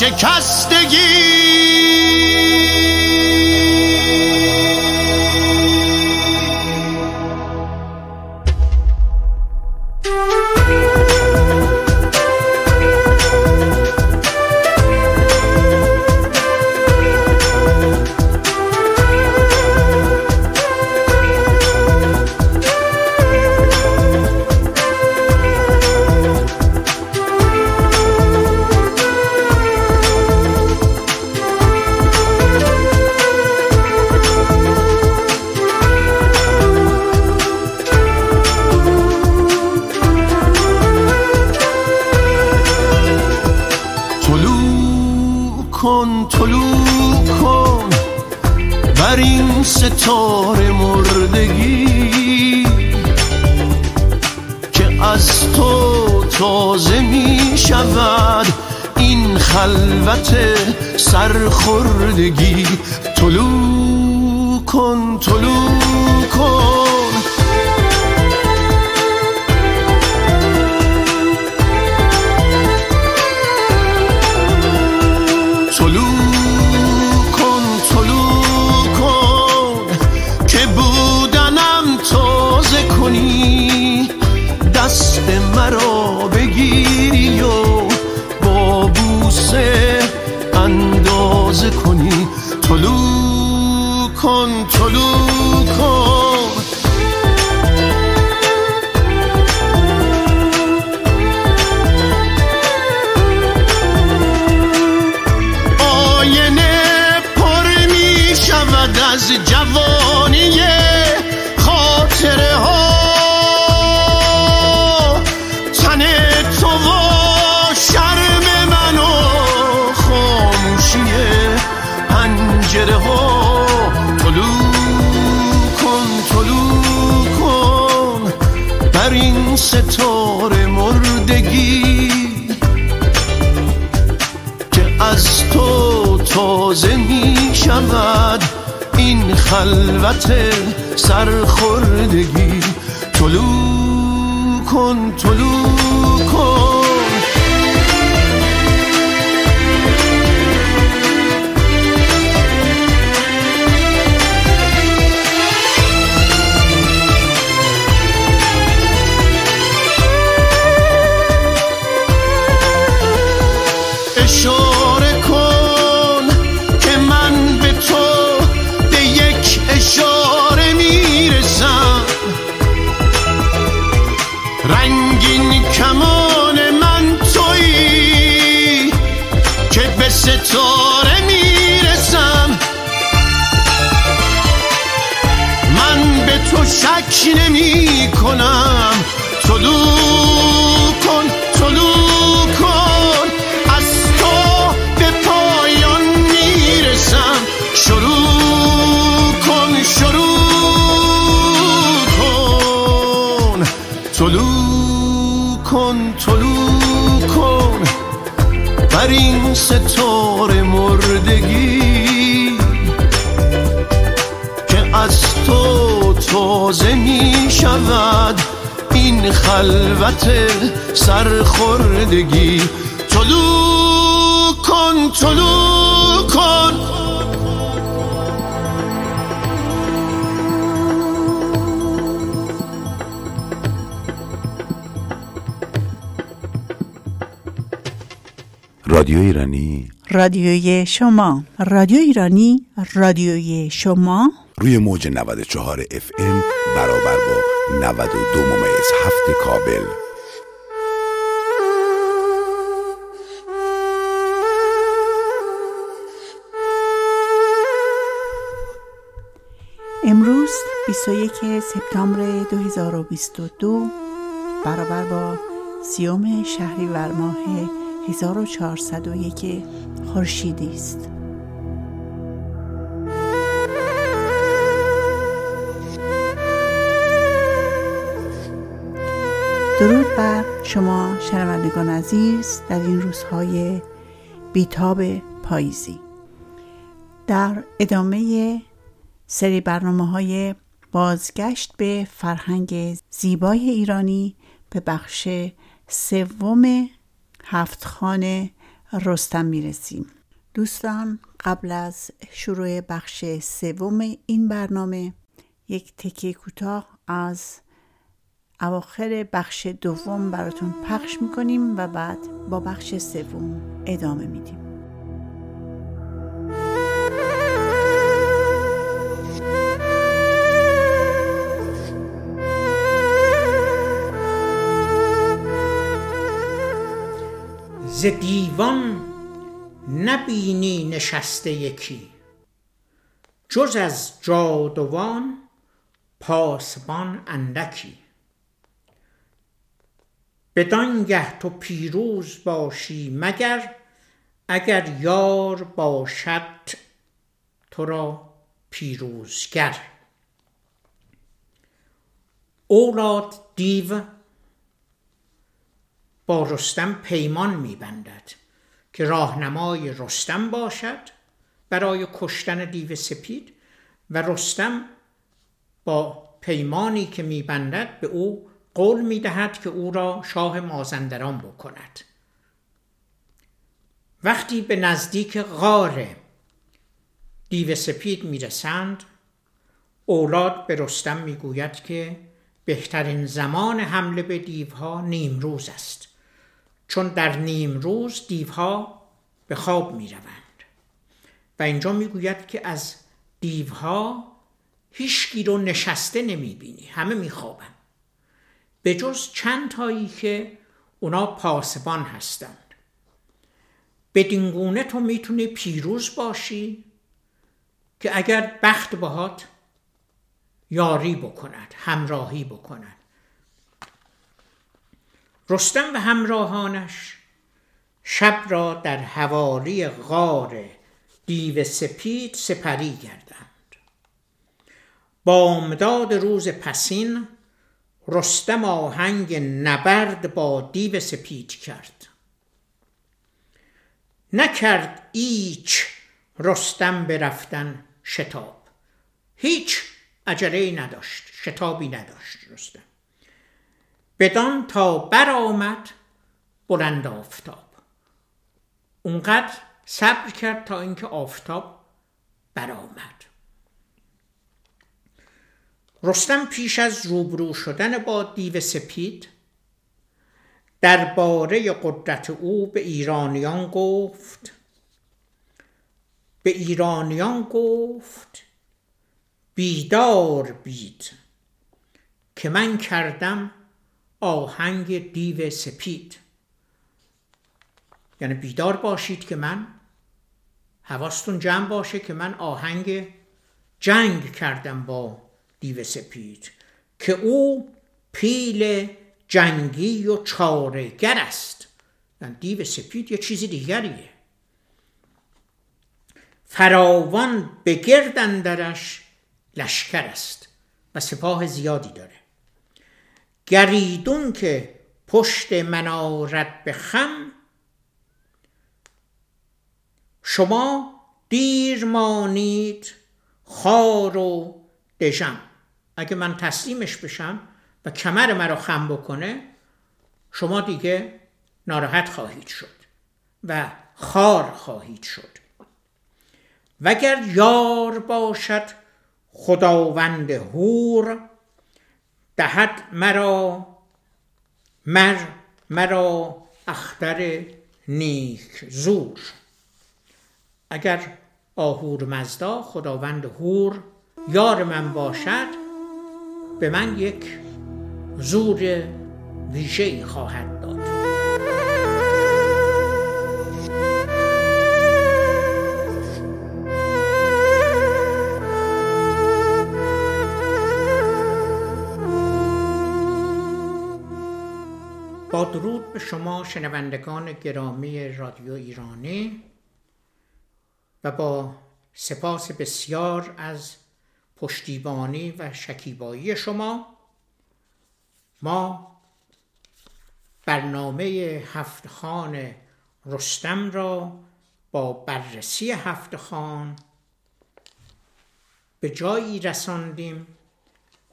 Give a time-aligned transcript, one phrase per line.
[0.00, 0.55] شکست
[94.86, 95.25] soluk
[139.50, 140.32] خلوت
[140.96, 142.60] سرخوردگی.
[143.12, 143.44] طلو
[144.70, 145.75] کن طلوع
[175.76, 178.92] کمان من تویی
[179.70, 182.58] که به ستاره می‌رسم.
[185.76, 188.92] من به تو شک نمی کنم
[189.42, 191.24] طلوع کن
[191.54, 192.05] طلوع
[209.06, 212.58] بر این ستاره مردگی
[214.68, 218.40] که از تو تازه می شود
[218.92, 220.30] این خلوت
[220.94, 222.62] سرخوردگی.
[223.08, 226.95] طلوع کن طلوع کن.
[238.88, 239.88] رادیو ایرانی.
[240.10, 241.44] رادیوی شما.
[241.58, 244.32] رادیو ایرانی رادیوی شما.
[244.58, 246.42] روی موج 94 اف ام
[246.76, 249.82] برابر با 92 ممیز هفت کابل.
[260.04, 260.50] امروز
[260.86, 261.30] 21
[261.60, 263.86] سپتامبر 2022
[264.64, 265.38] برابر با
[265.82, 267.36] سیوم شهریور ماه
[268.08, 269.62] 1401
[270.06, 271.10] خورشیدی است.
[279.80, 283.82] درود بر شما شنوندگان عزیز در این روزهای
[284.52, 285.02] بیتاب
[285.42, 286.00] پاییزی
[287.26, 288.62] در ادامه
[289.26, 290.54] سری برنامه های
[290.92, 294.36] بازگشت به فرهنگ زیبای ایرانی
[294.70, 295.28] به بخش
[295.88, 296.88] سوم
[297.48, 298.50] هفت خانه
[298.92, 300.06] رستم می‌رسیم.
[300.54, 305.14] دوستان قبل از شروع بخش سوم این برنامه
[305.68, 307.60] یک تکه کوتاه از
[308.60, 314.65] اواخر بخش دوم براتون پخش می‌کنیم و بعد با بخش سوم ادامه میدیم.
[327.96, 329.04] ز دیوان
[329.88, 332.10] نبینی نشسته یکی.
[333.48, 335.38] جز از جادوان
[336.20, 337.98] پاسبان اندکی.
[340.56, 343.74] بدانگه تو پیروز باشی مگر
[344.48, 346.68] اگر یار باشد
[347.70, 348.32] تو را
[348.70, 349.76] پیروزگر.
[352.66, 354.15] اولاد دیو
[356.26, 358.32] با رستم پیمان میبندد
[358.92, 360.98] که راهنمای رستم باشد
[361.68, 363.52] برای کشتن دیو سپید
[364.10, 364.84] و رستم
[365.84, 372.00] با پیمانی که میبندد به او قول می‌دهد که او را شاه مازندران بکند.
[374.24, 376.06] وقتی به نزدیک غار
[377.48, 379.02] دیو سپید می‌رسند
[380.06, 382.16] اولاد به رستم می‌گوید که
[382.64, 386.08] بهترین زمان حمله به دیوها نیمروز است.
[386.88, 389.02] چون در نیم روز دیوها
[389.46, 390.62] به خواب می روند
[391.58, 392.94] و اینجا می گوید که از
[393.40, 394.32] دیوها
[394.90, 397.74] هیچ رو نشسته نمی بینی همه می خوابن
[398.82, 400.58] به جز چند تایی که
[401.00, 402.74] اونا پاسبان هستند.
[404.14, 406.84] بدین گونه تو می‌تونی پیروز باشی
[408.00, 409.48] که اگر بخت باهات
[410.70, 412.95] یاری بکند همراهی بکند.
[415.50, 417.16] رستم و همراهانش.
[418.04, 420.64] شب را در حوالی غار
[421.26, 423.76] دیو سپید سپری گردند.
[425.24, 427.28] بامداد روز پسین
[428.08, 432.06] رستم آهنگ نبرد با دیو سپید کرد.
[434.32, 435.86] نکرد ایچ
[436.38, 438.62] رستم برفتن شتاب.
[439.36, 439.82] هیچ
[440.26, 442.85] عجله نداشت شتابی نداشت رستم.
[444.18, 445.90] بدان تا برآمد
[446.68, 447.64] بلند آفتاب.
[449.02, 449.54] اونقدر
[449.84, 451.80] صبر کرد تا اینکه آفتاب
[452.54, 453.24] برآمد.
[456.02, 459.28] رستم پیش از روبرو شدن با دیو سپید
[460.80, 464.52] درباره قدرت او به ایرانیان گفت.
[466.42, 468.42] به ایرانیان گفت
[469.54, 471.10] بیدار بید
[472.36, 473.50] که من کردم
[474.26, 476.18] آهنگ دیو سپید.
[478.20, 479.66] یعنی بیدار باشید که من
[480.82, 483.08] حواستون جمع باشه که من آهنگ
[483.80, 485.22] جنگ کردم با
[485.60, 486.52] دیو سپید
[486.98, 487.72] که او
[488.12, 488.88] پیل
[489.28, 491.66] جنگی و چارگر است.
[492.22, 494.08] یعنی دیو سپید یه چیزی دیگریه.
[496.46, 499.02] فراوان به گردندرش
[499.56, 500.48] لشکر است
[500.94, 502.25] و سپاه زیادی داره.
[503.46, 504.74] گریدون که
[505.06, 507.32] پشت من آرد به خم.
[510.22, 510.92] شما
[511.28, 512.94] دیر مانید
[513.44, 514.60] خار و
[515.00, 515.40] دژم.
[515.96, 517.40] اگه من تسلیمش بشم
[517.84, 519.42] و کمر مرا خم بکنه
[520.32, 521.20] شما دیگه
[521.66, 522.76] ناراحت خواهید شد
[523.44, 525.38] و خار خواهید شد.
[526.80, 528.62] وگر یار باشد
[529.32, 531.28] خداوند هور
[532.36, 533.66] دهد مرا
[534.86, 535.16] مر
[535.70, 536.36] مرا
[536.68, 537.44] اختر
[537.88, 539.20] نیک زور.
[540.70, 541.00] اگر
[541.56, 543.82] آهور مزدا خداوند هور
[544.28, 545.46] یار من باشد
[546.60, 547.38] به من یک
[548.18, 548.82] زور
[549.52, 550.75] ویژه خواهد داد.
[565.36, 569.42] با درود به شما شنوندگان گرامی رادیو ایرانی
[571.04, 571.54] و با
[571.94, 573.76] سپاس بسیار از
[574.36, 576.96] پشتیبانی و شکیبایی شما.
[578.42, 578.96] ما
[580.46, 581.04] برنامه
[581.52, 582.54] هفت خان
[583.06, 584.18] رستم را
[584.70, 586.76] با بررسی هفت خان
[588.80, 590.26] به جایی رساندیم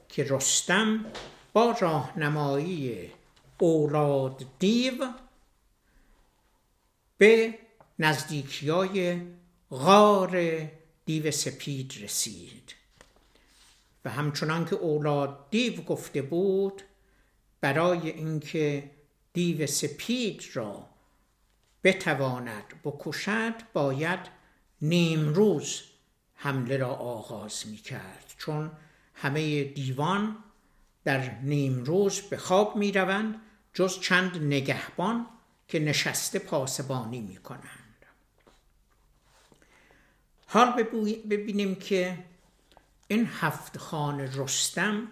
[0.08, 1.04] که رستم
[1.52, 3.13] با راهنمایی
[3.58, 5.12] اولاد دیو
[7.18, 7.58] به
[7.98, 9.20] نزدیکی های
[9.70, 10.68] غار
[11.04, 12.74] دیو سپید رسید.
[14.04, 16.82] و همچنان که اولاد دیو گفته بود
[17.60, 18.90] برای اینکه
[19.32, 20.88] دیو سپید را
[21.84, 24.20] بتواند بکشد باید
[24.82, 25.82] نیمروز
[26.34, 28.70] حمله را آغاز می کرد چون
[29.14, 30.43] همه دیوان
[31.04, 33.40] در نیمروز به خواب می روند
[33.74, 35.26] جز چند نگهبان
[35.68, 38.06] که نشسته پاسبانی می کنند
[40.46, 40.82] حال
[41.30, 42.18] ببینیم که
[43.08, 45.08] این هفت خان رستم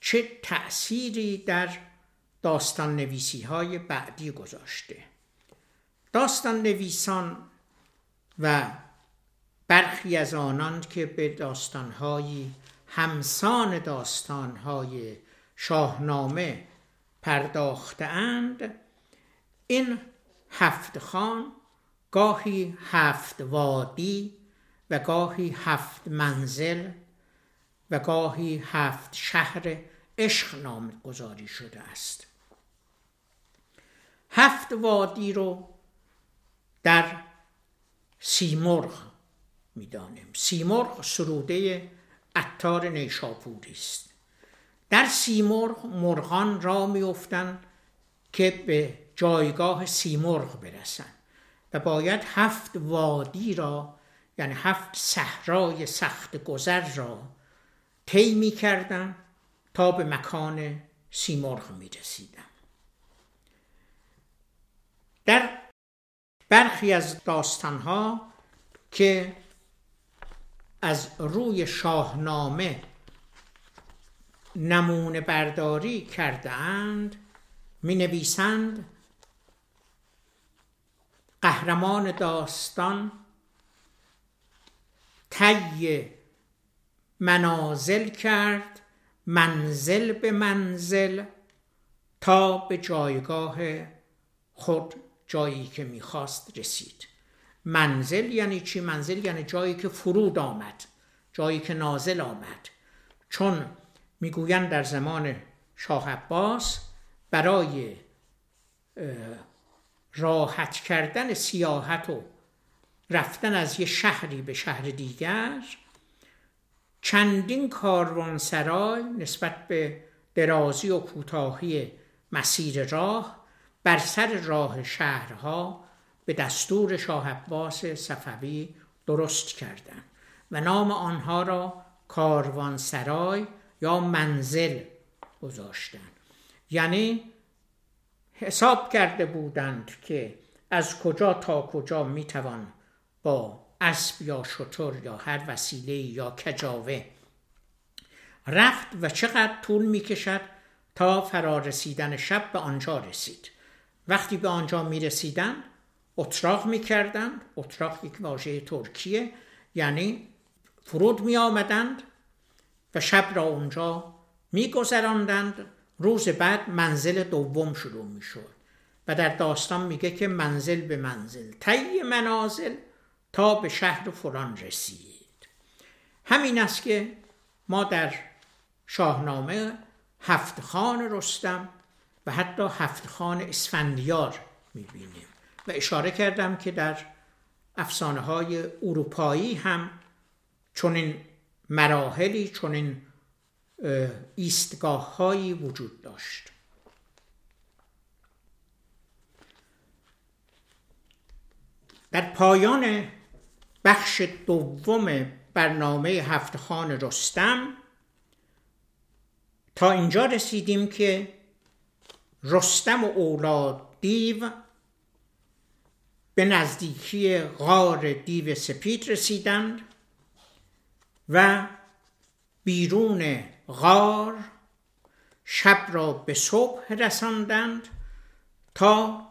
[0.00, 1.78] چه تأثیری در
[2.42, 5.04] داستان نویسی های بعدی گذاشته.
[6.12, 7.36] داستان نویسان
[8.38, 8.70] و
[9.68, 12.54] برخی از آنان که به داستانهایی
[12.96, 15.16] همسان داستانهای
[15.56, 16.66] شاهنامه
[17.22, 18.74] پرداختند
[19.66, 20.00] این
[20.50, 21.52] هفت خان
[22.10, 24.36] گاهی هفت وادی
[24.90, 26.90] و گاهی هفت منزل
[27.90, 29.76] و گاهی هفت شهر
[30.18, 32.26] عشق نام گذاری شده است.
[34.30, 35.68] هفت وادی رو
[36.82, 37.16] در
[38.20, 38.94] سیمرغ
[39.74, 40.28] می‌دانیم.
[40.34, 41.90] سیمرغ سروده
[42.34, 44.10] عطار نیشاپوری است
[44.90, 47.66] در سیمرغ مرغان را میافتند
[48.32, 51.14] که به جایگاه سیمرغ برسند
[51.72, 53.94] و باید هفت وادی را
[54.38, 57.22] یعنی هفت صحرای سخت گذر را
[58.06, 59.16] طی کردن
[59.74, 62.44] تا به مکان سیمرغ می رسیدن.
[65.24, 65.58] در
[66.48, 68.32] برخی از داستانها
[68.90, 69.36] که
[70.84, 72.82] از روی شاهنامه
[74.56, 77.16] نمونه برداری کرده اند
[77.82, 78.84] می نویسند
[81.42, 83.12] قهرمان داستان
[85.30, 86.10] طی
[87.20, 88.80] منازل کرد
[89.26, 91.24] منزل به منزل
[92.20, 93.56] تا به جایگاه
[94.54, 94.94] خود
[95.26, 97.13] جایی که می‌خواست رسید.
[97.64, 100.84] منزل یعنی چی؟ منزل یعنی جایی که فرود آمد
[101.32, 102.68] جایی که نازل آمد
[103.30, 103.66] چون
[104.20, 105.36] می‌گویند در زمان
[105.76, 106.80] شاه عباس
[107.30, 107.96] برای
[110.14, 112.22] راحت کردن سیاحت و
[113.10, 115.62] رفتن از یه شهری به شهر دیگر
[117.02, 120.04] چندین کاروانسرای نسبت به
[120.34, 121.92] درازی و کوتاهی
[122.32, 123.44] مسیر راه
[123.82, 125.83] بر سر راه شهرها
[126.24, 128.74] به دستور شاه عباس صفوی
[129.06, 130.04] درست کردند
[130.50, 133.46] و نام آنها را کاروانسرای
[133.82, 134.80] یا منزل
[135.42, 136.12] گذاشتند
[136.70, 137.32] یعنی
[138.32, 140.38] حساب کرده بودند که
[140.70, 142.72] از کجا تا کجا می‌توان
[143.22, 147.04] با اسب یا شتر یا هر وسیله یا کجاوه
[148.46, 150.40] رفت و چقدر طول می‌کشد
[150.94, 153.50] تا فرا رسیدن شب به آنجا رسید.
[154.08, 155.54] وقتی به آنجا می رسیدن
[156.16, 159.32] اتراق می کردن اتراق یک واژه ترکیه.
[159.74, 160.28] یعنی
[160.84, 162.02] فرود می آمدند
[162.94, 164.14] و شب را اونجا
[164.52, 165.66] می گذراندند
[165.98, 168.54] روز بعد منزل دوم شروع می شد
[169.08, 172.74] و در داستان میگه که منزل به منزل طی منازل
[173.32, 175.48] تا به شهر فلان رسید.
[176.24, 177.12] همین است که
[177.68, 178.14] ما در
[178.86, 179.78] شاهنامه
[180.20, 181.68] هفت خان رستم
[182.26, 184.40] و حتی هفت خان اسفندیار
[184.74, 185.33] می‌بینیم.
[185.68, 186.98] و اشاره کردم که در
[187.76, 189.90] افسانه های اروپایی هم
[190.74, 191.20] چنین
[191.68, 193.02] مراحلی چنین
[194.34, 196.50] ایستگاه هایی وجود داشت.
[202.10, 203.08] در پایان
[203.84, 207.76] بخش دوم برنامه هفت خان رستم
[209.76, 211.34] تا اینجا رسیدیم که
[212.42, 214.50] رستم و اولاد دیو
[216.34, 219.80] به نزدیکی غار دیو سپید رسیدند
[221.28, 221.66] و
[222.64, 224.38] بیرون غار
[225.44, 227.88] شب را به صبح رساندند
[228.74, 229.26] تا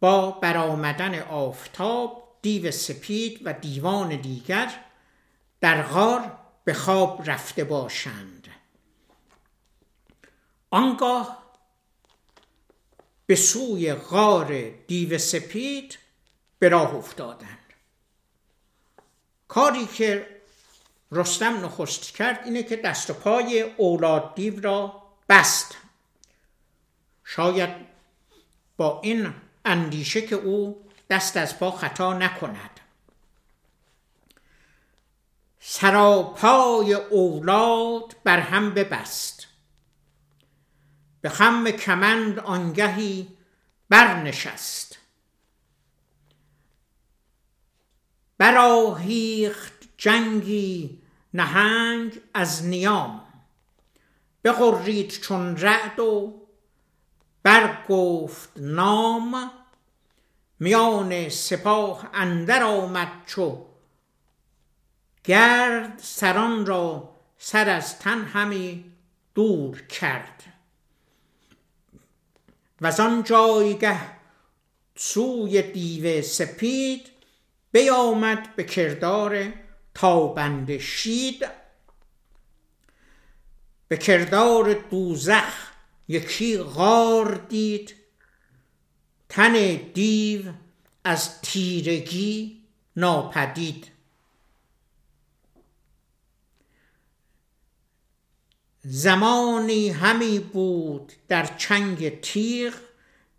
[0.00, 4.72] با برآمدن آفتاب دیو سپید و دیوان دیگر
[5.60, 8.48] در غار به خواب رفته باشند.
[10.70, 11.42] آنگاه
[13.26, 15.98] به سوی غار دیو سپید
[16.60, 17.58] به راه افتادند.
[19.48, 20.40] کاری که
[21.12, 25.76] رستم نخست کرد اینه که دست و پای اولاد دیو را بست.
[27.24, 27.70] شاید
[28.76, 32.80] با این اندیشه که او دست از پا خطا نکند.
[35.60, 39.46] سراپای اولاد بر هم ببست.
[41.20, 43.28] به خم کمند آنگهی
[43.88, 44.89] برنشست.
[48.40, 50.98] براهیخت جنگی
[51.34, 53.22] نهنگ از نیام.
[54.44, 56.42] بغرید چون رعد و
[57.42, 59.50] برگفت نام.
[60.60, 63.66] میان سپاه اندر آمد چو
[65.24, 68.84] گرد سران را سر از تن همی
[69.34, 70.42] دور کرد.
[72.80, 74.00] و آن جایگه
[74.96, 77.19] سوی دیو سپید
[77.72, 79.52] بیامد به کردار
[79.94, 81.48] تابند شید.
[83.88, 85.70] به کردار دوزخ
[86.08, 87.94] یکی غار دید.
[89.28, 89.52] تن
[89.94, 90.42] دیو
[91.04, 92.60] از تیرگی
[92.96, 93.90] ناپدید.
[98.82, 102.74] زمانی همی بود در چنگ تیغ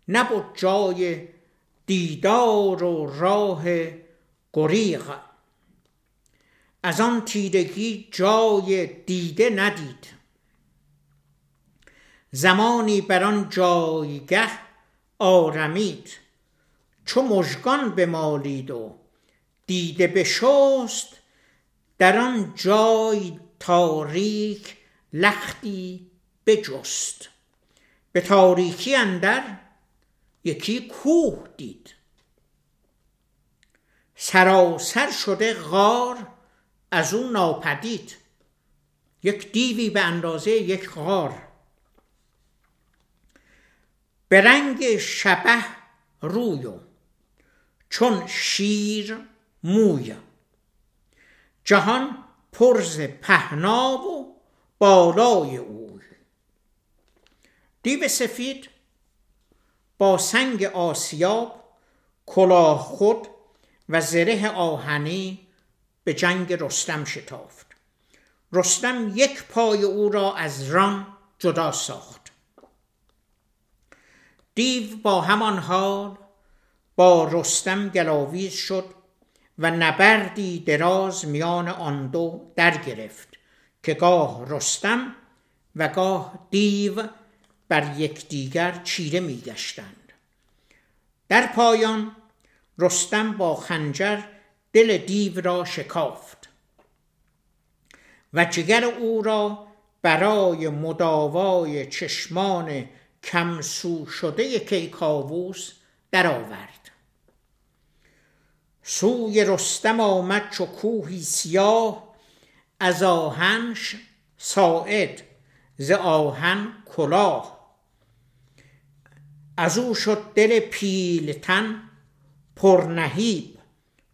[0.08, 1.28] نبود جای
[1.86, 3.64] دیدار و راه
[4.52, 5.18] گریغ
[6.82, 10.06] از آن تیرگی جای دیده ندید.
[12.30, 14.48] زمانی بر آن جایگه
[15.18, 16.10] آرمید.
[17.06, 18.98] چو مژگان بمالید و
[19.66, 21.08] دیده بشست
[21.98, 24.76] در آن جای تاریک
[25.12, 26.10] لختی
[26.46, 27.28] بجست.
[28.12, 29.58] به تاریکی اندر
[30.44, 31.94] یکی کوه دید.
[34.24, 36.26] سراسر شده غار
[36.90, 38.16] از اون ناپدید.
[39.22, 41.48] یک دیوی به اندازه یک غار.
[44.28, 45.64] به رنگ شبه
[46.20, 46.68] روی
[47.90, 49.18] چون شیر
[49.62, 50.16] موی.
[51.64, 54.36] جهان پرز پهنا و
[54.78, 56.02] بالای اوی.
[57.82, 58.68] دیو سفید
[59.98, 61.64] با سنگ آسیاب
[62.26, 63.31] کلاه خود
[63.88, 65.48] و زره آهنی
[66.04, 67.66] به جنگ رستم شتافت.
[68.52, 71.06] رستم یک پای او را از ران
[71.38, 72.32] جدا ساخت.
[74.54, 76.18] دیو با همان حال
[76.96, 78.84] با رستم گلاویز شد
[79.58, 83.28] و نبردی دراز میان آن دو در گرفت
[83.82, 85.14] که گاه رستم
[85.76, 87.08] و گاه دیو
[87.68, 90.12] بر یکدیگر چیره میگشتند.
[91.28, 92.16] در پایان
[92.78, 94.20] رستم با خنجر
[94.72, 96.48] دل دیو را شکافت
[98.32, 99.66] و جگر او را
[100.02, 102.88] برای مداوای چشمان
[103.22, 105.72] کمسو شده کیکاووس
[106.10, 106.90] درآورد.
[108.82, 112.14] سوی رستم آمد چو کوهی سیاه
[112.80, 113.96] از آهنش
[114.36, 115.22] ساعد
[115.78, 117.74] ز آهن کلاه.
[119.56, 121.82] از او شد دل پیلتن
[122.56, 123.58] پرنهیب.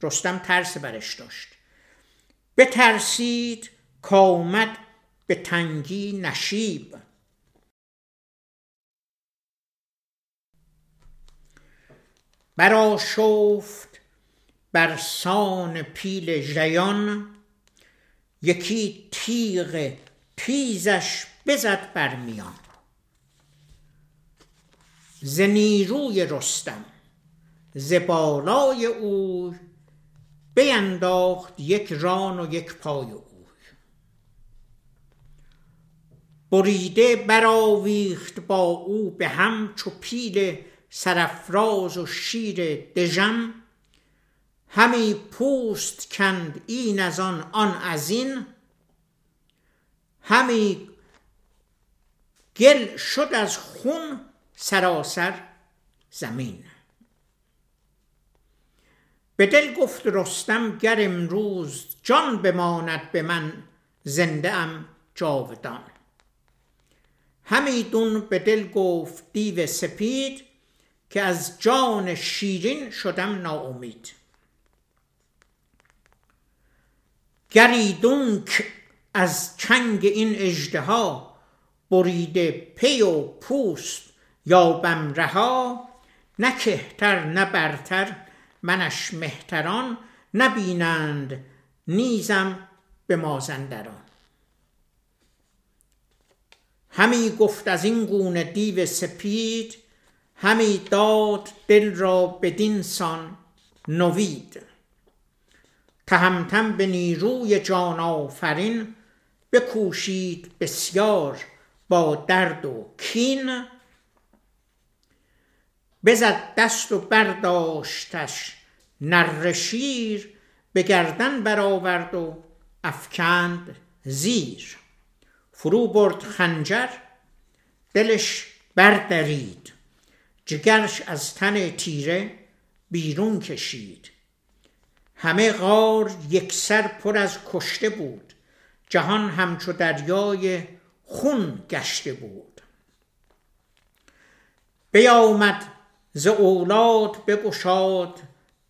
[0.02, 1.48] رستم ترس برش داشت.
[2.56, 3.70] بترسید
[4.02, 4.78] کامد
[5.26, 6.96] به تنگی نشیب.
[12.56, 14.00] برا شفت
[14.72, 17.34] بر سان پیل ژیان.
[18.42, 19.96] یکی تیغ
[20.36, 22.54] تیزش بزد بر میان.
[25.20, 26.84] ز نیروی رستم
[27.74, 29.54] ز او
[30.54, 33.28] بینداخت یک ران و یک پای او.
[36.50, 40.58] بریده براویخت با او به هم چو پیل
[40.90, 43.54] سرفراز و شیر دژم.
[44.68, 48.46] همی پوست کند این از آن آن از این.
[50.22, 50.88] همی
[52.56, 54.20] گل شد از خون
[54.56, 55.48] سراسر
[56.10, 56.64] زمین.
[59.38, 63.52] به دل گفت رستم گر امروز جان بماند به من
[64.04, 65.84] زنده ام جاودان.
[67.44, 70.44] همیدون به دل گفت دیو سپید
[71.10, 74.12] که از جان شیرین شدم ناامید.
[77.50, 78.44] گریدون
[79.14, 81.36] از چنگ این اژدها
[81.90, 84.02] بریده پی و پوست
[84.46, 85.88] یا بمرها
[86.38, 88.27] نه کهتر نه برتر
[88.62, 89.98] منش مهتران
[90.34, 91.44] نبینند
[91.88, 92.68] نیزم
[93.06, 94.02] به مازندران.
[96.90, 99.76] همی گفت از این گونه دیو سپید
[100.34, 103.36] همی داد دل را بدین سان
[103.88, 104.62] نوید.
[106.06, 108.94] تهمتم به نیروی جان آفرین
[109.52, 111.38] بکوشید بسیار
[111.88, 113.64] با درد و کین.
[116.04, 118.54] بزد دست و برداشتش.
[119.00, 120.34] نر شیر
[120.72, 122.44] به گردن برآورد و
[122.84, 124.76] افکند زیر.
[125.52, 126.88] فرو برد خنجر
[127.94, 129.72] دلش بردرید.
[130.46, 132.38] جگرش از تن تیره
[132.90, 134.10] بیرون کشید.
[135.16, 138.32] همه غار یکسر پر از کشته بود.
[138.88, 140.62] جهان همچو دریای
[141.04, 142.60] خون گشته بود.
[144.92, 145.77] بیامد
[146.12, 148.20] ز اولاد بگشاد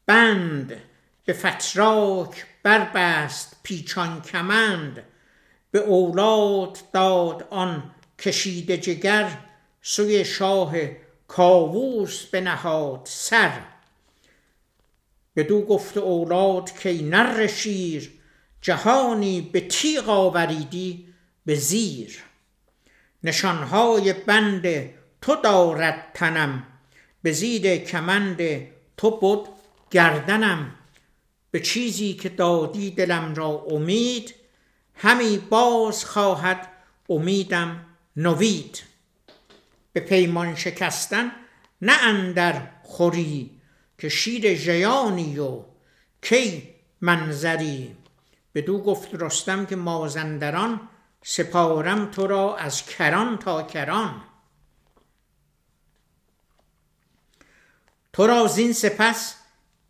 [0.07, 0.77] بند
[1.25, 5.05] به فتراک بربست پیچان کمند.
[5.71, 9.39] به اولاد داد آن کشیده جگر
[9.83, 10.75] سوی شاه
[11.29, 13.61] کاووس بنهاد سر.
[15.37, 18.13] بدو گفت اولاد که نر شیر
[18.61, 21.15] جهانی به تیغ آوریدی
[21.47, 22.19] به زیر.
[23.25, 26.67] نشانهای بند تو دارد تنم
[27.23, 28.41] به زیر کمند
[28.97, 29.49] تو بود
[29.91, 30.75] گردنم.
[31.51, 34.35] به چیزی که دادی دلم را امید
[34.95, 36.69] همی باز خواهد
[37.09, 38.83] امیدم نوید.
[39.93, 41.33] به پیمان شکستن
[41.83, 43.51] نه اندر خوری
[43.99, 45.63] که شیر ژیانی و
[46.23, 46.69] کی
[47.01, 47.97] منظری.
[48.55, 50.81] بدو گفت رستم که مازندران
[51.23, 54.23] سپارم تو را از کران تا کران.
[58.19, 59.35] تو را زین سپس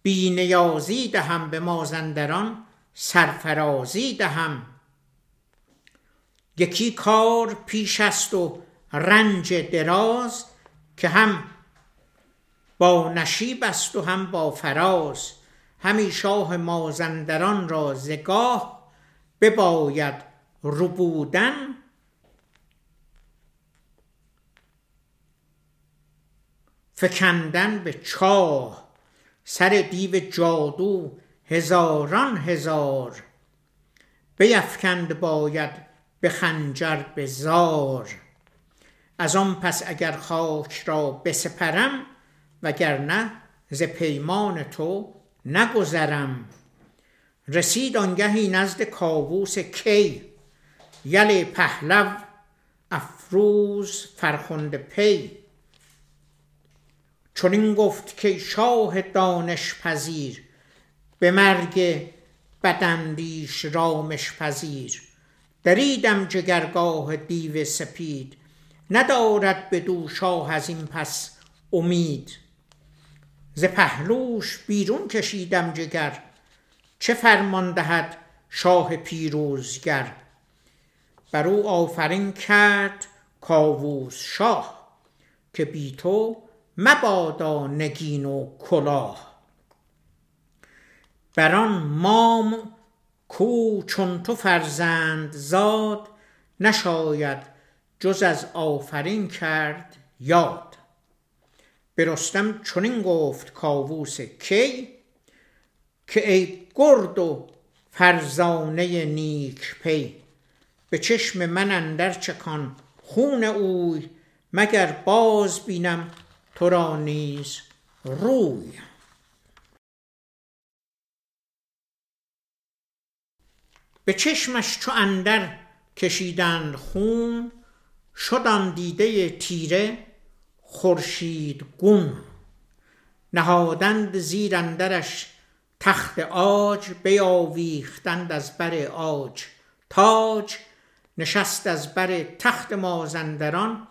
[0.02, 2.64] بینیازی دهم به مازندران
[2.94, 4.62] سرفرازی دهم.
[6.58, 8.62] یکی کار پیش است و
[8.92, 10.44] رنج دراز
[10.96, 11.44] که هم
[12.78, 15.32] با نشیب است و هم با فراز.
[15.78, 18.90] همی شاه مازندران را زگاه
[19.40, 20.14] بباید
[20.64, 21.54] ربودن
[27.00, 28.88] فکندن به چاه
[29.44, 33.22] سر دیو جادو هزاران هزار.
[34.38, 35.70] بیفکند باید
[36.20, 38.08] به خنجر به زار.
[39.18, 42.06] از آن پس اگر خاک را بسپرم
[42.62, 43.30] وگرنه
[43.70, 46.48] ز پیمان تو نگذرم.
[47.48, 50.24] رسید آنگهی نزد کاووس کی
[51.04, 52.10] یل پهلو
[52.90, 55.37] افروز فرخنده پی.
[57.38, 60.42] چون این گفت که شاه دانش پذیر
[61.18, 62.06] به مرگ
[62.62, 65.02] بدندیش رامش پذیر.
[65.62, 68.36] دریدم جگرگاه دیو سپید
[68.90, 71.30] ندارد به دو شاه از این پس
[71.72, 72.36] امید.
[73.54, 76.22] ز پهلوش بیرون کشیدم جگر
[76.98, 78.16] چه فرمان دهد
[78.50, 80.12] شاه پیروزگر؟
[81.32, 83.06] بر او آفرین کرد
[83.40, 84.88] کاووس شاه
[85.54, 86.47] که بی تو
[86.78, 89.38] مبادا نگین و کلاه.
[91.36, 92.72] بران مام
[93.28, 96.08] کو چون تو فرزند زاد
[96.60, 97.38] نشاید
[98.00, 100.76] جز از آفرین کرد یاد.
[101.94, 104.88] به رستم چنین گفت کاووس کی؟
[106.06, 107.46] که ای گرد و
[107.90, 110.16] فرزانه نیک پی
[110.90, 114.10] به چشم من اندر چکان خون اوی
[114.52, 116.10] مگر باز بینم
[116.58, 117.60] تو را نیز
[118.04, 118.72] روی.
[124.04, 125.58] به چشمش چو اندر
[125.96, 127.52] کشیدند خون
[128.16, 130.06] شد آن دیده تیره
[130.62, 132.24] خورشید گون
[133.32, 135.26] نهادند زیر اندرش
[135.80, 139.44] تخت آج بیاویختند از بر آج
[139.90, 140.56] تاج.
[141.18, 143.88] نشست از بر تخت مازندران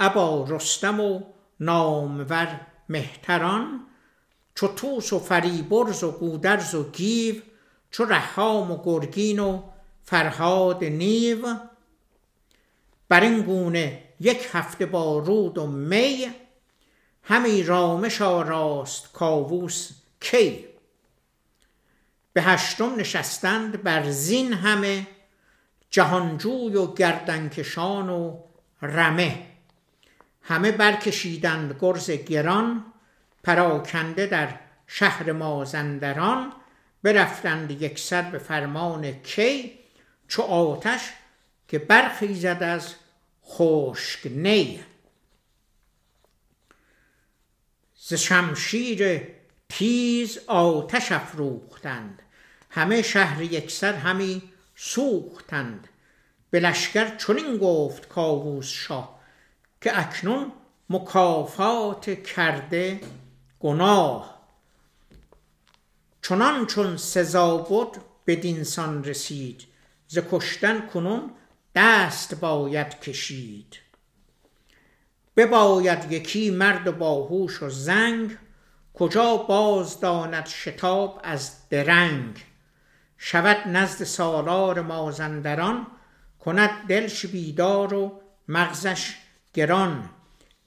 [0.00, 3.86] ابا رستم و نامور مهتران
[4.54, 7.34] چو توس و فریبرز و گودرز و گیو
[7.90, 9.62] چو رهام و گرگین و
[10.04, 11.56] فرهاد نیو.
[13.08, 16.26] بر این گونه یک هفته با رود و می
[17.22, 19.90] همی رامش آراست کاووس
[20.20, 20.64] کی.
[22.32, 25.06] به هشتم نشستند بر زین همه
[25.90, 28.38] جهانجوی و گردنکشان و
[28.82, 29.55] رمه.
[30.48, 32.84] همه برکشیدند گرز گران
[33.44, 36.52] پراکنده در شهر مازندران
[37.02, 39.78] برفتند یک سر به فرمان کی
[40.28, 41.00] چو آتش
[41.68, 42.94] که برخیزد از
[43.44, 44.84] خشک نی.
[47.94, 49.22] ز شمشیر
[49.68, 52.22] تیز آتش افروختند
[52.70, 54.42] همه شهر یکسر همی
[54.76, 55.88] سوختند.
[56.50, 59.15] به لشکر چنین گفت کاووس شاه
[59.86, 60.52] که اکنون
[60.90, 63.00] مکافات کرده
[63.60, 64.40] گناه.
[66.22, 67.96] چنان چون سزا بود
[68.26, 69.64] بدینسان رسید.
[70.08, 71.30] ز کشتن کنون
[71.74, 73.76] دست باید کشید.
[75.36, 78.36] بباید یکی مرد باهوش و زنگ
[78.94, 82.44] کجا باز داند شتاب از درنگ.
[83.18, 85.86] شود نزد سالار مازندران
[86.40, 89.25] کند دلش بیدار و مغزش
[89.56, 90.10] گران.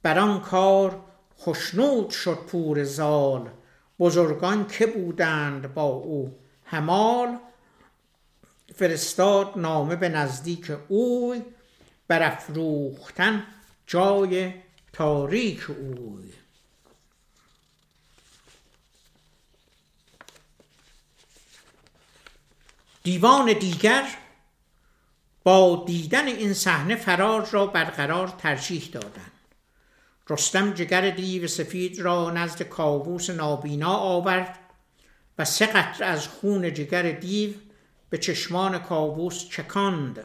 [0.04, 1.06] بران کار
[1.40, 3.50] خشنود شد پور زال.
[4.00, 7.38] بزرگان که بودند با او همال.
[8.76, 11.42] فرستاد نامه به نزدیک اوی.
[12.08, 13.44] برافروختن
[13.88, 14.54] جای
[14.94, 16.34] تاریک اوی.
[23.04, 24.08] دیوان دیگر
[25.50, 29.32] با دیدن این صحنه فرار را برقرار ترجیح دادند.
[30.30, 34.60] رستم جگر دیو سفید را نزد کاووس نابینا آورد
[35.38, 37.54] و سه قطره از خون جگر دیو
[38.10, 40.24] به چشمان کاووس چکاند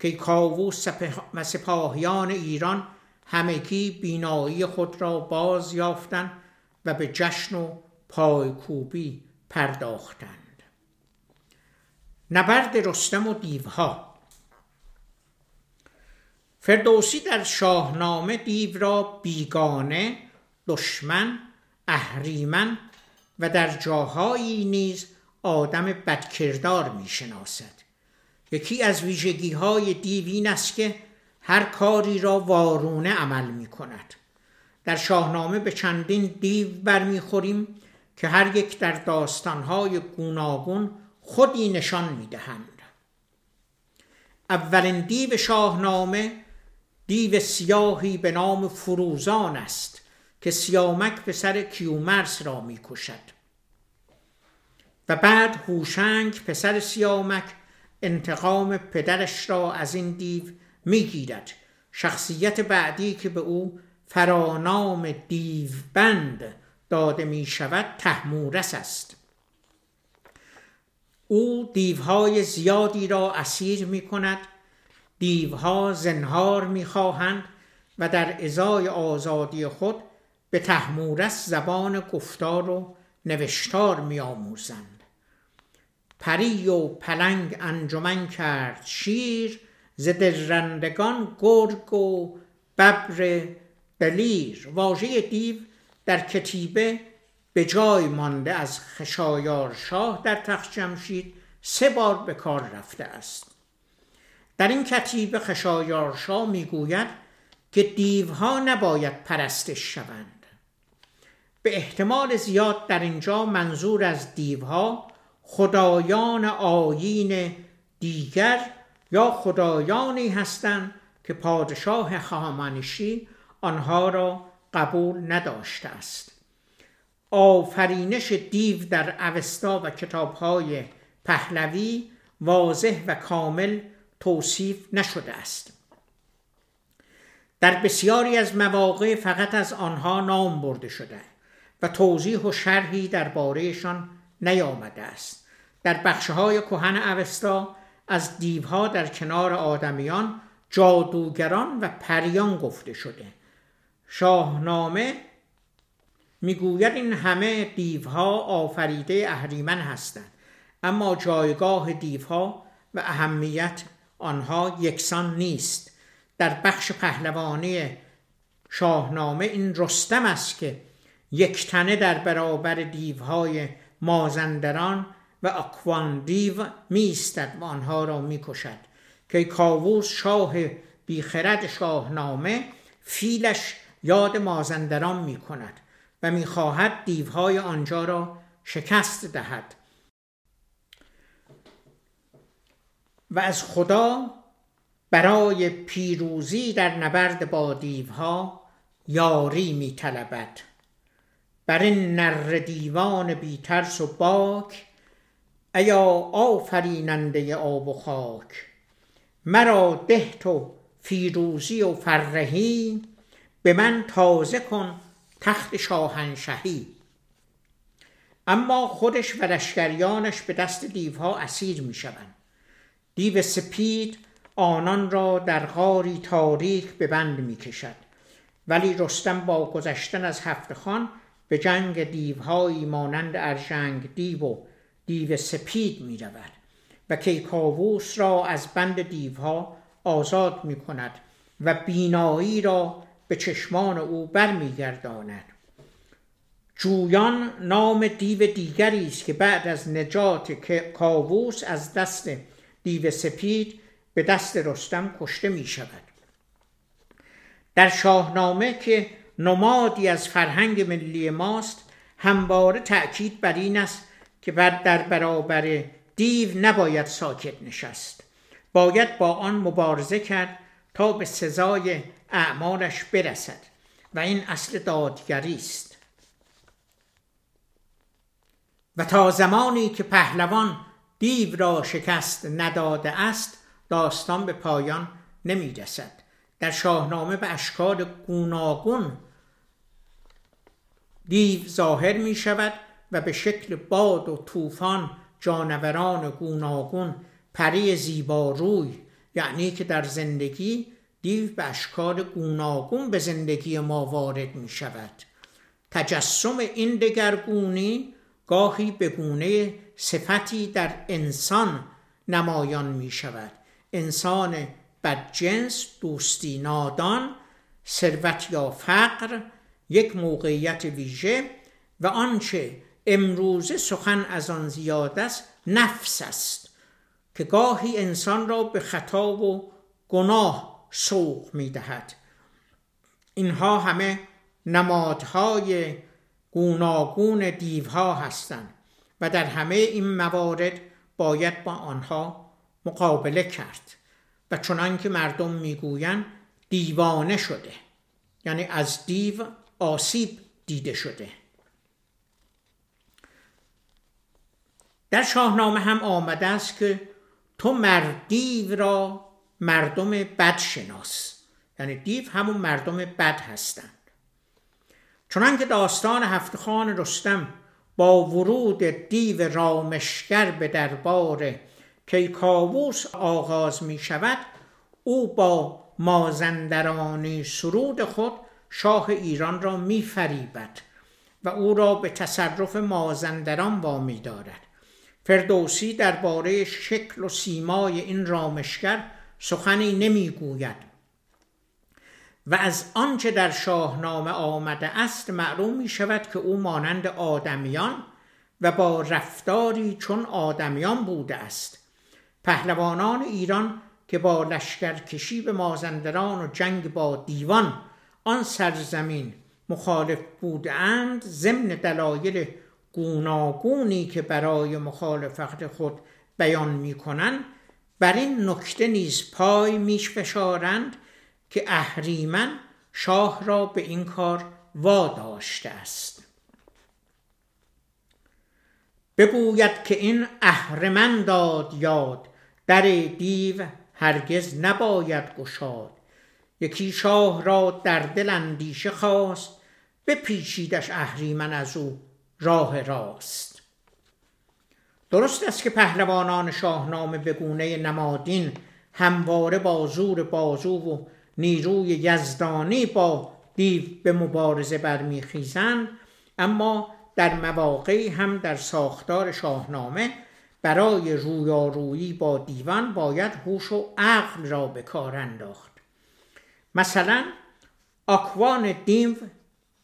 [0.00, 0.86] که کاووس
[1.34, 2.86] و سپاهیان ایران
[3.26, 6.32] همگی بینایی خود را باز یافتند
[6.84, 7.78] و به جشن و
[8.08, 10.62] پایکوبی پرداختند.
[12.30, 14.05] نبرد رستم و دیوها
[16.66, 20.18] فردوسی در شاهنامه دیو را بیگانه
[20.68, 21.38] دشمن
[21.88, 22.78] اهریمن
[23.38, 25.06] و در جاهایی نیز
[25.42, 27.72] آدم بدکردار می شناسد
[28.52, 30.94] یکی از ویژگی های دیو این است که
[31.40, 34.14] هر کاری را وارونه عمل می کند
[34.84, 37.66] در شاهنامه به چندین دیو برمیخوریم
[38.16, 42.68] که هر یک در داستانهای گوناگون خودی نشان می دهند.
[44.50, 46.45] اولین دیو شاهنامه
[47.06, 50.00] دیو سیاهی به نام فروزان است
[50.40, 53.36] که سیامک به سر کیومرس را می کشد
[55.08, 57.44] و بعد هوشنگ پسر سیامک
[58.02, 60.42] انتقام پدرش را از این دیو
[60.84, 61.50] می‌گیرد.
[61.92, 66.54] شخصیت بعدی که به او فرانام دیوبند
[66.90, 69.16] داده می شود تحمورس است.
[71.28, 74.38] او دیوهای زیادی را اسیر می کند
[75.18, 77.44] دیوها زنهار می خواهند
[77.98, 79.96] و در ازای آزادی خود
[80.50, 85.02] به تحمورس زبان گفتار و نوشتار می آموزند
[86.18, 89.60] پری و پلنگ انجمن کرد شیر
[89.96, 92.38] ز درندگان گرگ و
[92.78, 93.42] ببر
[94.00, 95.56] دلیر واژه دیو
[96.06, 97.00] در کتیبه
[97.52, 103.55] به جای مانده از خشایار شاه در تخت جمشید سه بار به کار رفته است.
[104.58, 107.08] در این کتیبه خشایارشا می‌گوید
[107.72, 110.46] که دیوها نباید پرستش شوند.
[111.62, 115.08] به احتمال زیاد در اینجا منظور از دیوها
[115.42, 117.54] خدایان آیین
[118.00, 118.60] دیگر
[119.12, 123.28] یا خدایانی هستند که پادشاه خامنشی
[123.60, 126.32] آنها را قبول نداشته است.
[127.30, 130.84] آفرینش دیو در اوستا و کتابهای
[131.24, 133.80] پهلوی واضح و کامل
[134.20, 135.72] توصیف نشده است.
[137.60, 141.20] در بسیاری از مواقع فقط از آنها نام برده شده
[141.82, 144.08] و توضیح و شرحی دربارهشان
[144.40, 145.46] نیامده است.
[145.82, 147.76] در بخشهای کهن اوستا
[148.08, 153.26] از دیوها در کنار آدمیان جادوگران و پریان گفته شده.
[154.08, 155.14] شاهنامه
[156.42, 160.32] می‌گوید این همه دیوها آفریده اهریمن هستند
[160.82, 163.82] اما جایگاه دیوها و اهمیت
[164.18, 165.90] آنها یکسان نیست.
[166.38, 167.96] در بخش پهلوانی
[168.70, 170.80] شاهنامه این رستم است که
[171.32, 173.68] یک تنه در برابر دیوهای
[174.00, 175.06] مازندران
[175.42, 178.78] و اکوان دیو میستد و آنها را می‌کشد.
[179.28, 180.54] که کاووس شاه
[181.06, 182.64] بیخرد شاهنامه
[183.02, 185.80] فیلش یاد مازندران می کند
[186.22, 189.74] و می‌خواهد دیوهای آنجا را شکست دهد.
[193.30, 194.30] و از خدا
[195.10, 198.60] برای پیروزی در نبرد با دیوها
[199.08, 200.60] یاری می طلبد
[201.66, 204.86] بر این نر دیوان بی ترس و باک
[205.74, 208.66] ایا آفریننده آب و خاک.
[209.46, 213.02] مرا ده تو فیروزی و فرهی
[213.62, 215.00] به من تازه کن
[215.40, 216.86] تخت شاهنشهی.
[218.46, 222.35] اما خودش و لشکریانش به دست دیوها اسیر می شوند
[223.16, 224.18] دیو سپید
[224.56, 227.94] آنان را در غاری تاریک به بند می کشد
[228.68, 231.08] ولی رستم با گذشتن از هفت خان
[231.48, 234.56] به جنگ دیوهایی مانند ارژنگ دیو و
[235.06, 236.52] دیو سپید می رود
[237.10, 241.10] و کیکاووس را از بند دیوها آزاد می کند
[241.60, 245.44] و بینایی را به چشمان او برمیگرداند.
[246.76, 250.52] جویان نام دیو دیگری است که بعد از نجات
[250.92, 252.28] کاووس از دست
[252.86, 253.80] دیو سپید
[254.14, 256.02] به دست رستم کشته می شود
[257.74, 261.78] در شاهنامه که نمادی از فرهنگ ملی ماست
[262.18, 264.02] همواره تأکید بر این است
[264.42, 265.84] که بر در برابر
[266.16, 268.24] دیو نباید ساکت نشست.
[268.72, 270.58] باید با آن مبارزه کرد
[270.94, 273.60] تا به سزای اعمالش برسد
[274.14, 275.96] و این اصل دادگری است.
[278.96, 280.85] و تا زمانی که پهلوان
[281.18, 285.08] دیو را شکست نداده است داستان به پایان
[285.44, 286.12] نمی رسد.
[286.60, 289.12] در شاهنامه به اشکال گوناگون
[291.28, 292.72] دیو ظاهر می شود
[293.12, 297.14] و به شکل باد و طوفان جانوران گوناگون
[297.54, 298.98] پری زیباروی
[299.34, 300.86] یعنی که در زندگی
[301.22, 305.10] دیو به اشکال گوناگون به زندگی ما وارد می شود.
[305.90, 308.14] تجسم این دگرگونی
[308.46, 311.84] گاهی به گونه صفتی در انسان
[312.28, 313.52] نمایان می شود
[313.92, 314.68] انسان
[315.04, 317.34] بدجنس دوستی نادان
[317.86, 319.40] ثروت یا فقر
[319.88, 321.50] یک موقعیت ویژه
[322.00, 326.68] و آنچه امروزه سخن از آن زیاد است نفس است
[327.34, 329.72] که گاهی انسان را به خطا و
[330.08, 332.12] گناه سوق می دهد
[333.34, 334.20] اینها همه
[334.66, 335.96] نمادهای
[336.50, 338.74] گوناگون دیوها هستند.
[339.20, 340.80] و در همه این موارد
[341.16, 342.52] باید با آنها
[342.84, 343.96] مقابله کرد
[344.50, 346.24] و چنان که مردم می‌گویند
[346.68, 347.72] دیوانه شده
[348.44, 349.46] یعنی از دیو
[349.78, 351.28] آسیب دیده شده.
[355.10, 357.08] در شاهنامه هم آمده است که
[357.58, 359.28] تو مردیو را
[359.60, 361.36] مردم بد شناس
[361.78, 363.90] یعنی دیو همون مردم بد هستند.
[365.30, 367.48] چنان که داستان هفت خان رستم
[367.96, 371.54] با ورود دیو رامشگر به دربار
[372.06, 374.38] کیکاووس آغاز می شود
[375.04, 378.32] او با مازندرانی سرود خود
[378.70, 380.80] شاه ایران را می فریبد
[381.44, 384.60] و او را به تصرف مازندران وامی دارد.
[385.24, 390.85] فردوسی درباره شکل و سیمای این رامشگر سخنی نمی‌گوید
[392.46, 398.02] و از آنچه در شاهنامه آمده است معلوم می شود که او مانند آدمیان
[398.60, 401.78] و با رفتاری چون آدمیان بوده است.
[402.44, 407.80] پهلوانان ایران که با لشکرکشی به مازندران و جنگ با دیوان
[408.24, 409.34] آن سرزمین
[409.68, 412.46] مخالف بودند ضمن دلایل
[412.92, 416.00] گوناگونی که برای مخالفت خود
[416.38, 417.40] بیان می کنند
[417.98, 420.96] بر این نکته نیز پای میش فشارند
[421.50, 422.58] که اهریمن
[422.92, 424.44] شاه را به این کار
[424.74, 426.26] واداشته است.
[429.18, 432.28] بگوید که این اهرمن داد یاد
[432.66, 432.82] در
[433.18, 435.90] دیو هرگز نباید گشاد.
[436.60, 439.50] یکی شاه را در دل اندیشه خواست
[440.06, 442.02] بپیچیدش اهریمن از او
[442.40, 443.62] راه راست.
[445.10, 448.52] درست است که پهلوانان شاهنامه به گونه نمادین
[448.92, 451.06] همواره با زور بازو و
[451.38, 455.88] نیروی یزدانی با دیو به مبارزه برمیخیزند
[456.38, 460.12] اما در مواقعی هم در ساختار شاهنامه
[460.62, 465.72] برای رویارویی با دیوان باید هوش و عقل را به کار انداخت.
[466.74, 467.24] مثلا
[468.06, 469.16] آکوان دیو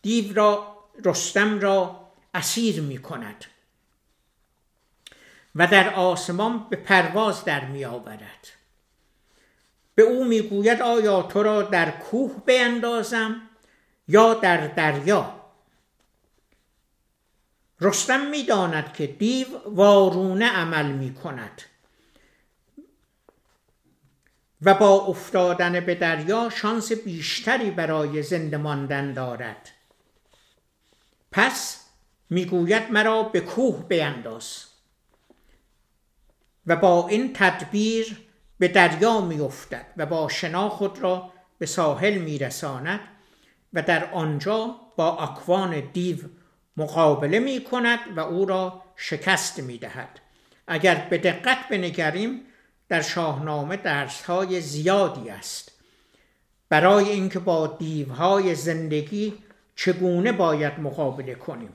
[0.02, 2.00] دیو را رستم را
[2.34, 3.44] اسیر می کند
[5.54, 8.48] و در آسمان به پرواز در می آورد
[9.94, 13.42] به او می‌گوید آیا تو را در کوه بیندازم
[14.08, 15.42] یا در دریا؟
[17.80, 21.62] رستم می‌داند که دیو وارونه عمل می کند
[24.62, 29.70] و با افتادن به دریا شانس بیشتری برای زنده ماندن دارد.
[31.32, 31.80] پس
[32.30, 34.64] می‌گوید مرا به کوه بینداز
[36.66, 38.16] و با این تدبیر
[38.62, 43.00] به دریا میافتد و با شنا خود را به ساحل میرساند
[43.72, 46.16] و در آنجا با اکوان دیو
[46.76, 50.20] مقابله می کند و او را شکست می دهد.
[50.66, 52.40] اگر به دقت بنگریم
[52.88, 55.72] در شاهنامه درس های زیادی است
[56.68, 59.34] برای اینکه با دیوهای زندگی
[59.76, 61.72] چگونه باید مقابله کنیم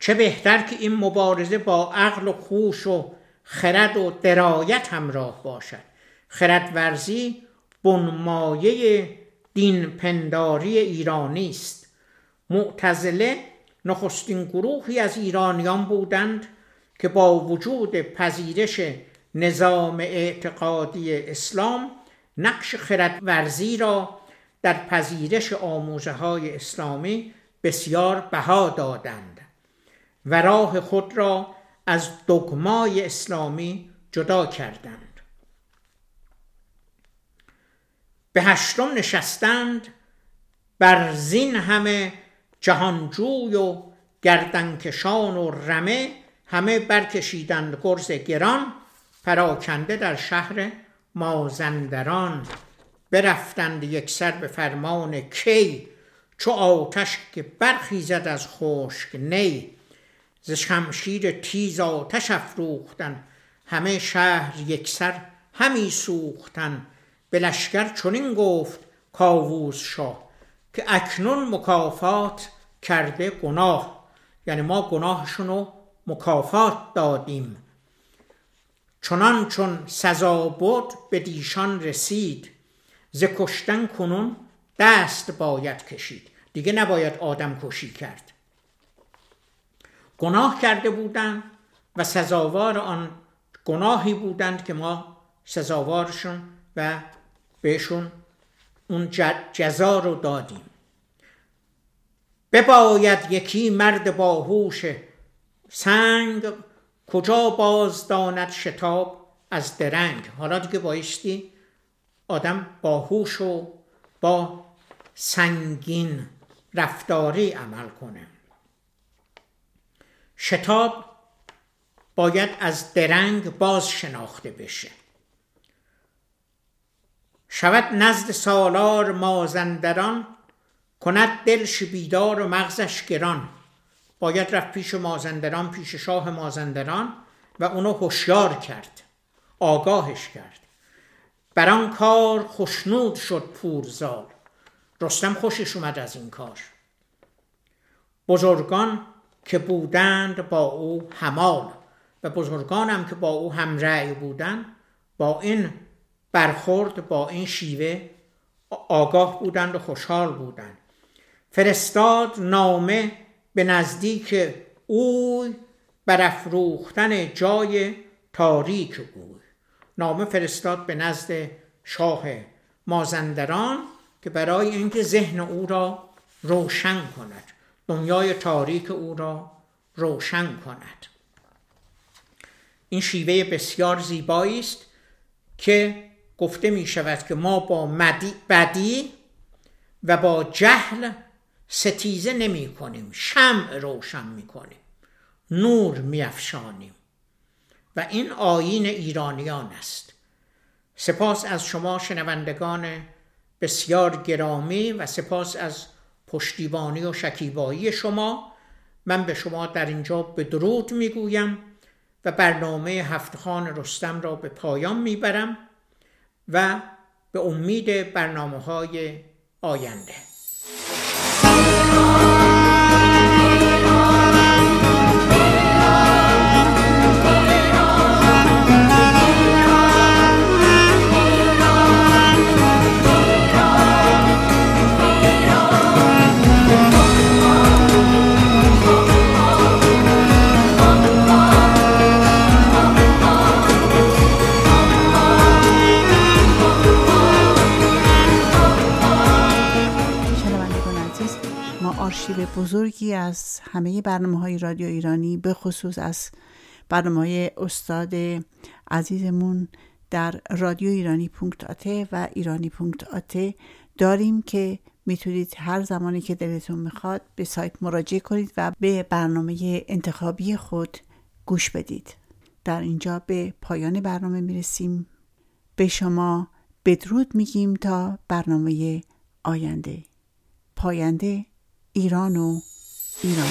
[0.00, 3.12] چه بهتر که این مبارزه با عقل و خوش و
[3.48, 5.82] خرد و درایت همراه باشد.
[6.28, 7.42] خرد ورزی
[7.84, 9.08] بنمایه
[9.54, 11.86] دین پنداری ایرانی است.
[12.50, 13.38] معتزله
[13.84, 16.46] نخستین گروهی از ایرانیان بودند
[16.98, 18.80] که با وجود پذیرش
[19.34, 21.90] نظام اعتقادی اسلام
[22.38, 24.20] نقش خردورزی را
[24.62, 29.40] در پذیرش آموزه های اسلامی بسیار بها دادند
[30.26, 31.55] و راه خود را
[31.86, 35.20] از دگمای اسلامی جدا کردند.
[38.32, 39.86] به هشتم نشستند
[40.78, 42.12] بر زین همه
[42.60, 43.82] جهانجوی و
[44.22, 46.12] گردنکشان و رمه
[46.46, 48.72] همه برکشیدند گرز گران
[49.24, 50.72] پراکنده در شهر
[51.14, 52.46] مازندران.
[53.10, 55.88] برفتند یک سر به فرمان کی
[56.38, 59.75] چو آتش که برخیزد از خشک نی.
[60.46, 63.24] ز شمشیر تیز آتش افروختن.
[63.66, 65.20] همه شهر یک سر
[65.52, 66.86] همی سوختن.
[67.30, 68.80] به لشکر چنین گفت
[69.12, 70.28] کاووس شاه
[70.74, 72.48] که اکنون مکافات
[72.82, 74.06] کرده گناه.
[74.46, 75.72] یعنی ما گناهشون رو
[76.06, 77.56] مکافات دادیم.
[79.02, 82.50] چنان چون سزا بود به دیشان رسید.
[83.12, 84.36] ز کشتن کنون
[84.78, 86.30] دست باید کشید.
[86.52, 88.32] دیگه نباید آدم کشی کرد.
[90.18, 91.42] گناه کرده بودند
[91.96, 93.10] و سزاوار آن
[93.64, 96.42] گناهی بودند که ما سزاوارشون
[96.76, 96.98] و
[97.60, 98.12] بهشون
[98.88, 99.10] اون
[99.52, 100.60] جزا رو دادیم.
[102.52, 104.84] بباید یکی مرد باهوش
[105.68, 106.42] سنگ
[107.06, 111.52] کجا باز داند شتاب از درنگ؟ حالا دیگه بایستی
[112.28, 113.72] آدم باهوش و
[114.20, 114.64] با
[115.14, 116.26] سنگین
[116.74, 118.26] رفتاری عمل کنه.
[120.38, 121.04] شتاب
[122.14, 124.90] باید از درنگ باز شناخته بشه.
[127.48, 130.26] شود نزد سالار مازندران
[131.00, 133.48] کند دلش بیدار و مغزش گران.
[134.18, 137.16] باید رفت پیش مازندران پیش شاه مازندران
[137.60, 139.02] و اونو هوشیار کرد
[139.58, 140.60] آگاهش کرد.
[141.54, 144.26] بر آن کار خوشنود شد پورزال
[145.00, 146.58] رستم خوشش اومد از این کار.
[148.28, 149.06] بزرگان
[149.46, 151.68] که بودند با او همال
[152.22, 154.64] و بزرگان هم که با او همرأی بودند
[155.18, 155.70] با این
[156.32, 158.10] برخورد با این شیوه
[158.88, 160.78] آگاه بودند و خوشحال بودند.
[161.50, 163.12] فرستاد نامه
[163.54, 164.54] به نزدیک
[164.86, 165.54] او
[166.06, 167.94] برافروختن جای
[168.32, 169.40] تاریک او
[169.98, 171.50] نامه فرستاد به نزد
[171.84, 172.24] شاه
[172.86, 173.78] مازندران
[174.22, 176.08] که برای اینکه ذهن او را
[176.42, 177.55] روشن کند.
[177.88, 179.50] دنیای تاریک او را
[179.94, 181.06] روشن کند.
[182.88, 184.78] این شیوه بسیار زیبایی است
[185.58, 187.86] که گفته می شود که ما با
[188.48, 189.12] بدی
[190.04, 191.10] و با جهل
[191.68, 193.10] ستیزه نمی کنیم.
[193.12, 194.78] شمع روشن می کنیم.
[195.50, 196.94] نور می افشانیم.
[197.96, 200.12] و این آین ایرانیان است.
[200.96, 203.02] سپاس از شما شنوندگان
[203.60, 205.86] بسیار گرامی و سپاس از
[206.26, 208.52] پشتیبانی و شکیبایی شما.
[209.06, 211.58] من به شما در اینجا به درود می‌گویم
[212.24, 215.58] و برنامه هفتخان رستم را به پایان می‌برم
[216.48, 216.80] و
[217.32, 219.20] به امید برنامه های
[219.62, 220.14] آینده.
[252.28, 256.30] آرشیو بزرگی از همه برنامه های رادیو ایرانی به خصوص از
[256.88, 258.14] برنامه های استاد
[258.90, 259.68] عزیزمون
[260.10, 263.54] در رادیو ایرانی پونکت و ایرانی پونکت
[263.98, 269.84] داریم که می‌تونید هر زمانی که دلتون می‌خواد به سایت مراجعه کنید و به برنامه
[269.88, 270.98] انتخابی خود
[271.46, 272.14] گوش بدید.
[272.64, 275.06] در اینجا به پایان برنامه می‌رسیم.
[275.76, 276.48] به شما
[276.84, 279.00] بدرود میگیم تا برنامه
[279.44, 280.04] آینده.
[280.76, 281.46] پاینده
[281.96, 282.60] ایران و
[283.22, 283.46] ایران.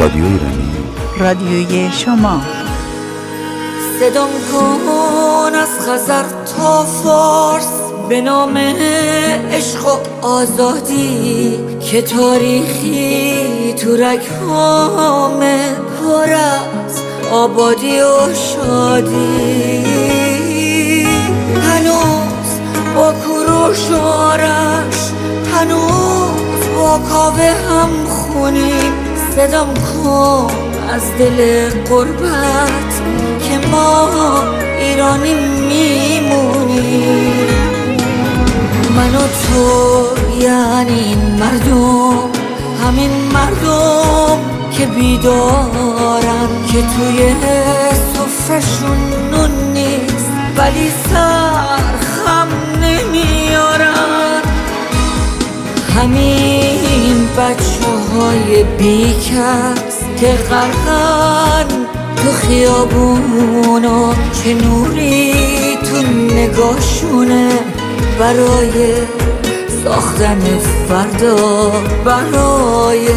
[0.00, 0.72] رادیو ایرانی
[1.18, 2.40] رادیوی شما.
[4.00, 6.22] صدام کن از خزر
[6.56, 8.56] تا فارس به نام
[9.52, 11.58] عشق و آزادی
[11.90, 17.00] که تاریخی تو رگامه پر از
[17.32, 19.84] آبادی و شادی.
[21.62, 22.60] هنوز
[22.96, 25.12] با کوروش و آرش
[25.54, 30.50] هنوز با کاوه هم خونیم صدام کن
[30.94, 32.92] از دل قربت
[33.48, 34.08] که ما
[34.78, 35.34] ایرانی
[35.68, 36.80] میمونیم.
[38.96, 39.64] من و تو
[40.40, 42.30] یعنی این مردم
[42.86, 44.38] همین مردم
[44.72, 47.34] که بیدارن که توی
[48.14, 48.98] صفرشون
[49.30, 52.48] نون نیست ولی سر خم
[52.80, 54.42] نمیارن.
[55.96, 57.69] همین بچه
[58.30, 61.66] های بیکس که غرقن
[62.16, 65.34] تو خیابونا چه نوری
[65.76, 66.02] تو
[66.34, 67.50] نگاهشونه
[68.18, 68.92] برای
[69.84, 70.40] ساختن
[70.88, 71.70] فردا
[72.04, 73.08] برای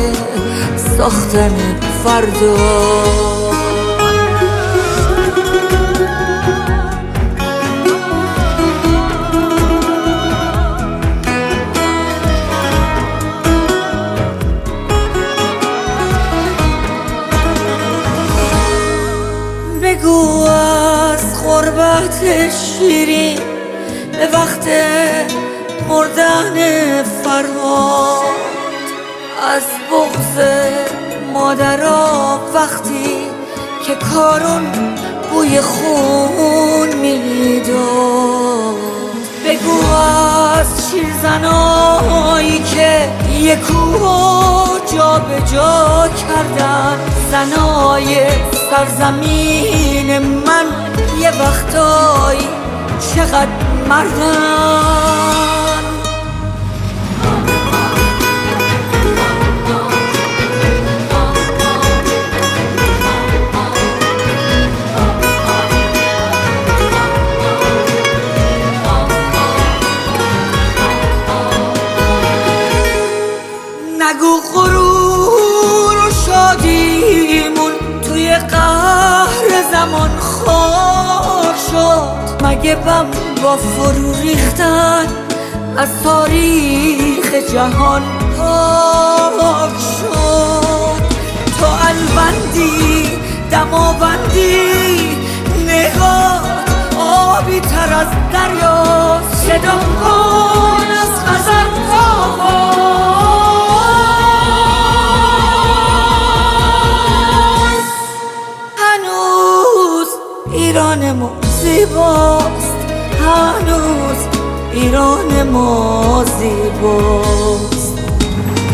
[0.97, 1.51] ساختن
[2.03, 3.42] فردا.
[20.49, 23.39] از غربت شیرین
[24.11, 24.67] به وقت
[25.89, 28.23] مردن فرهاد.
[29.55, 30.45] از بغز
[31.33, 33.27] مادرها وقتی
[33.87, 34.71] که کارون
[35.31, 38.43] بوی خون می‌داد.
[39.45, 39.95] بگو
[40.59, 43.09] از شیرزنایی که
[43.55, 46.99] کوه جا به جا کردن
[47.31, 48.27] زنای
[48.73, 50.65] سرزمین من
[51.19, 52.47] یه وقتایی
[53.15, 53.47] چقدر
[53.89, 55.62] مردن
[82.63, 83.05] مگه بم
[83.43, 85.05] با فرو ریختن
[85.77, 88.01] از تاریخ جهان
[88.37, 91.03] پاک شد.
[91.59, 93.09] تو البندی
[93.51, 95.17] دماوندی
[95.67, 96.41] نگاه
[96.99, 102.82] آبی تر از دریا صدا کن از خزر هنوز
[111.73, 112.77] زیباست
[113.19, 114.27] هنوز
[114.73, 117.97] ایران ما زیباست.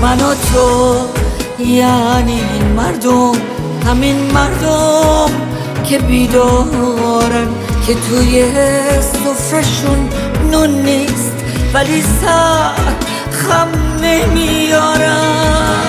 [0.01, 0.95] من و تو
[1.63, 3.31] یعنی این مردم
[3.87, 5.29] همین مردم
[5.89, 7.47] که بیدارن
[7.87, 8.45] که توی
[9.01, 10.09] سفرشون
[10.51, 11.33] نون نیست
[11.73, 12.95] ولی سر
[13.31, 13.69] خم
[14.03, 15.88] نمیارن.